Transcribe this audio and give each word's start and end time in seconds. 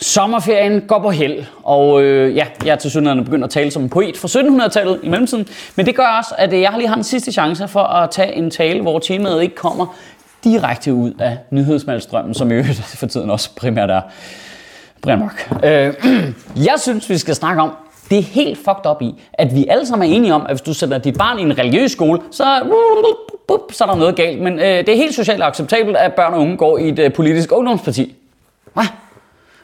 Sommerferien 0.00 0.80
går 0.80 0.98
på 0.98 1.10
held, 1.10 1.44
og 1.62 2.02
øh, 2.02 2.36
ja, 2.36 2.46
jeg 2.64 2.72
er 2.72 2.76
til 2.76 2.90
synligheden 2.90 3.24
begyndt 3.24 3.44
at 3.44 3.50
tale 3.50 3.70
som 3.70 3.82
en 3.82 3.88
poet 3.88 4.16
fra 4.16 4.28
1700-tallet 4.28 5.00
i 5.02 5.08
mellemtiden. 5.08 5.48
Men 5.76 5.86
det 5.86 5.96
gør 5.96 6.06
også, 6.18 6.34
at 6.38 6.52
øh, 6.52 6.60
jeg 6.60 6.74
lige 6.76 6.88
har 6.88 6.96
en 6.96 7.04
sidste 7.04 7.32
chance 7.32 7.68
for 7.68 7.80
at 7.80 8.10
tage 8.10 8.32
en 8.32 8.50
tale, 8.50 8.82
hvor 8.82 8.98
temaet 8.98 9.42
ikke 9.42 9.54
kommer 9.54 9.96
direkte 10.44 10.94
ud 10.94 11.12
af 11.18 11.38
nyhedsmalstrømmen, 11.50 12.34
som 12.34 12.50
i 12.50 12.54
øvrigt 12.54 12.82
for 13.00 13.06
tiden 13.06 13.30
også 13.30 13.50
primært 13.56 13.90
er 13.90 14.00
Brian 15.02 15.18
Mørk. 15.18 15.52
Øh, 15.64 15.94
jeg 16.70 16.74
synes, 16.78 17.10
vi 17.10 17.18
skal 17.18 17.34
snakke 17.34 17.62
om, 17.62 17.70
det 18.10 18.18
er 18.18 18.22
helt 18.22 18.58
fucked 18.58 18.90
up 18.90 19.02
i, 19.02 19.14
at 19.32 19.54
vi 19.54 19.66
alle 19.68 19.86
sammen 19.86 20.10
er 20.10 20.16
enige 20.16 20.34
om, 20.34 20.42
at 20.42 20.50
hvis 20.50 20.60
du 20.60 20.74
sætter 20.74 20.98
dit 20.98 21.18
barn 21.18 21.38
i 21.38 21.42
en 21.42 21.58
religiøs 21.58 21.92
skole, 21.92 22.20
så, 22.30 22.44
så 23.72 23.84
er 23.84 23.88
der 23.88 23.94
noget 23.94 24.16
galt. 24.16 24.42
Men 24.42 24.58
øh, 24.58 24.64
det 24.64 24.88
er 24.88 24.96
helt 24.96 25.14
socialt 25.14 25.42
acceptabelt, 25.42 25.96
at 25.96 26.14
børn 26.14 26.34
og 26.34 26.40
unge 26.40 26.56
går 26.56 26.78
i 26.78 26.88
et 26.88 26.98
øh, 26.98 27.12
politisk 27.12 27.52
ungdomsparti. 27.52 28.14
Hvad? 28.74 28.84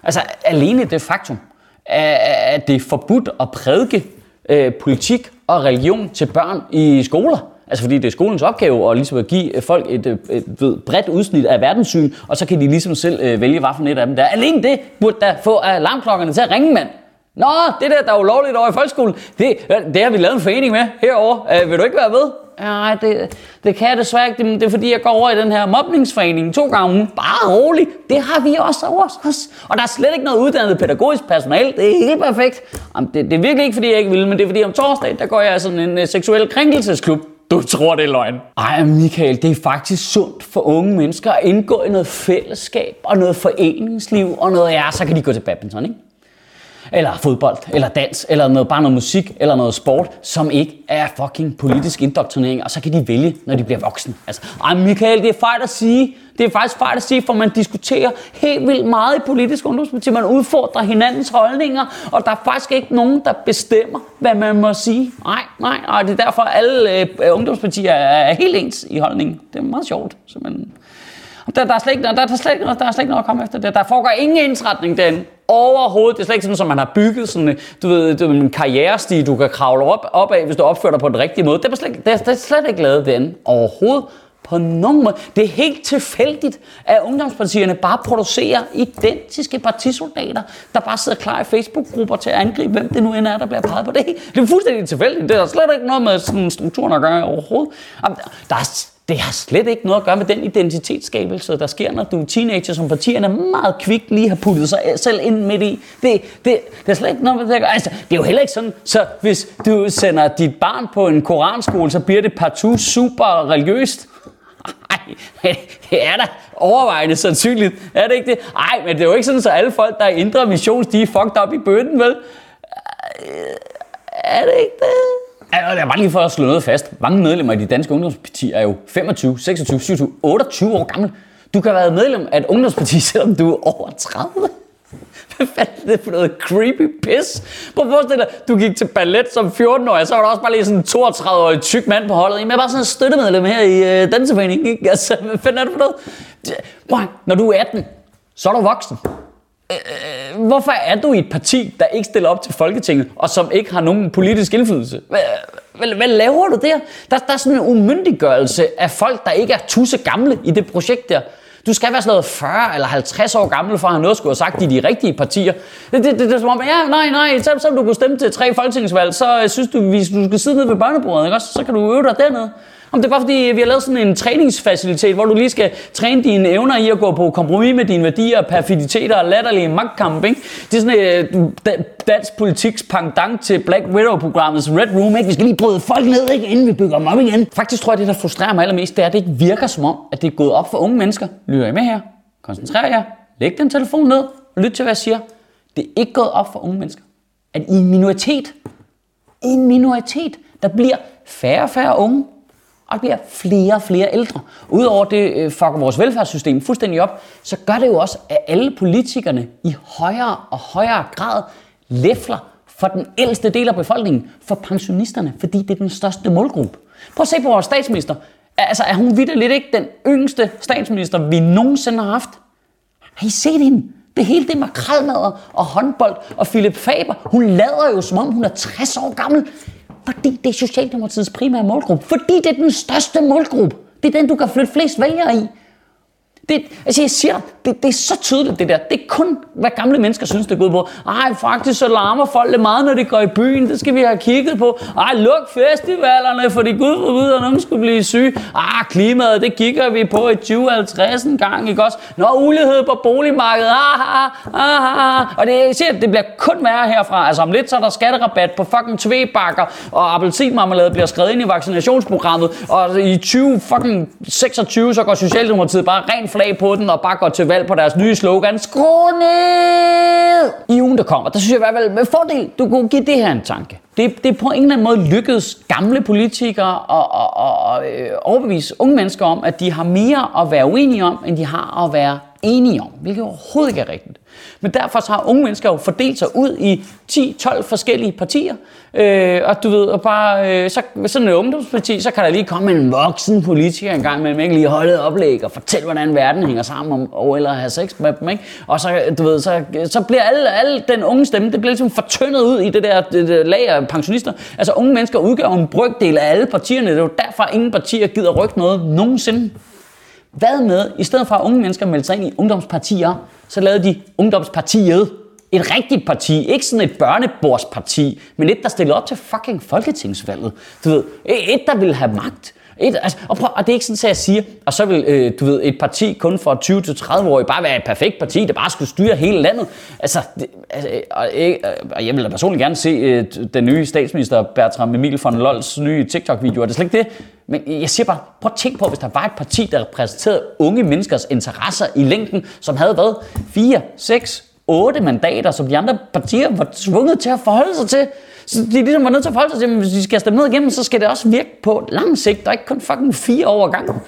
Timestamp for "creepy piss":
136.40-137.42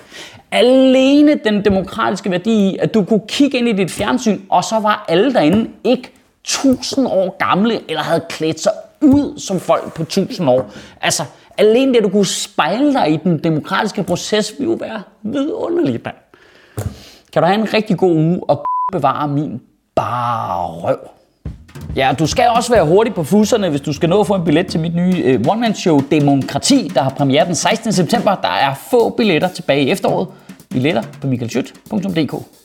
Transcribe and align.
Alene 0.50 1.34
den 1.44 1.64
demokratiske 1.64 2.30
værdi 2.30 2.68
i, 2.68 2.76
at 2.80 2.94
du 2.94 3.04
kunne 3.04 3.22
kigge 3.28 3.58
ind 3.58 3.68
i 3.68 3.72
dit 3.72 3.90
fjernsyn, 3.90 4.40
og 4.50 4.64
så 4.64 4.80
var 4.80 5.04
alle 5.08 5.34
derinde 5.34 5.70
ikke 5.84 6.12
1000 6.44 7.06
år 7.08 7.36
gamle, 7.38 7.80
eller 7.88 8.02
havde 8.02 8.24
klædt 8.28 8.60
sig 8.60 8.72
ud 9.00 9.38
som 9.38 9.60
folk 9.60 9.92
på 9.92 10.02
1000 10.02 10.50
år. 10.50 10.70
Altså, 11.00 11.22
alene 11.58 11.92
det, 11.92 11.98
at 11.98 12.04
du 12.04 12.08
kunne 12.08 12.26
spejle 12.26 12.92
dig 12.92 13.10
i 13.12 13.16
den 13.16 13.38
demokratiske 13.44 14.02
proces, 14.02 14.54
ville 14.58 14.72
jo 14.72 14.78
være 14.80 15.02
vidunderligt, 15.22 16.04
mand. 16.04 16.16
Kan 17.32 17.42
du 17.42 17.46
have 17.46 17.60
en 17.60 17.74
rigtig 17.74 17.98
god 17.98 18.12
uge 18.12 18.40
og 18.48 18.64
bevare 18.92 19.28
min 19.28 19.60
bare 19.94 20.66
røv. 20.66 20.98
Ja, 21.96 22.12
du 22.18 22.26
skal 22.26 22.48
også 22.48 22.72
være 22.72 22.86
hurtig 22.86 23.14
på 23.14 23.24
fuserne, 23.24 23.70
hvis 23.70 23.80
du 23.80 23.92
skal 23.92 24.08
nå 24.08 24.20
at 24.20 24.26
få 24.26 24.34
en 24.34 24.44
billet 24.44 24.66
til 24.66 24.80
mit 24.80 24.94
nye 24.94 25.22
øh, 25.24 25.40
one-man-show 25.48 26.00
Demokrati, 26.10 26.90
der 26.94 27.02
har 27.02 27.10
premiere 27.10 27.46
den 27.46 27.54
16. 27.54 27.92
september. 27.92 28.34
Der 28.34 28.48
er 28.48 28.74
få 28.90 29.10
billetter 29.10 29.48
tilbage 29.48 29.82
i 29.82 29.90
efteråret. 29.90 30.28
Billetter 30.70 31.02
på 31.20 31.26
michaelschut.dk. 31.26 32.63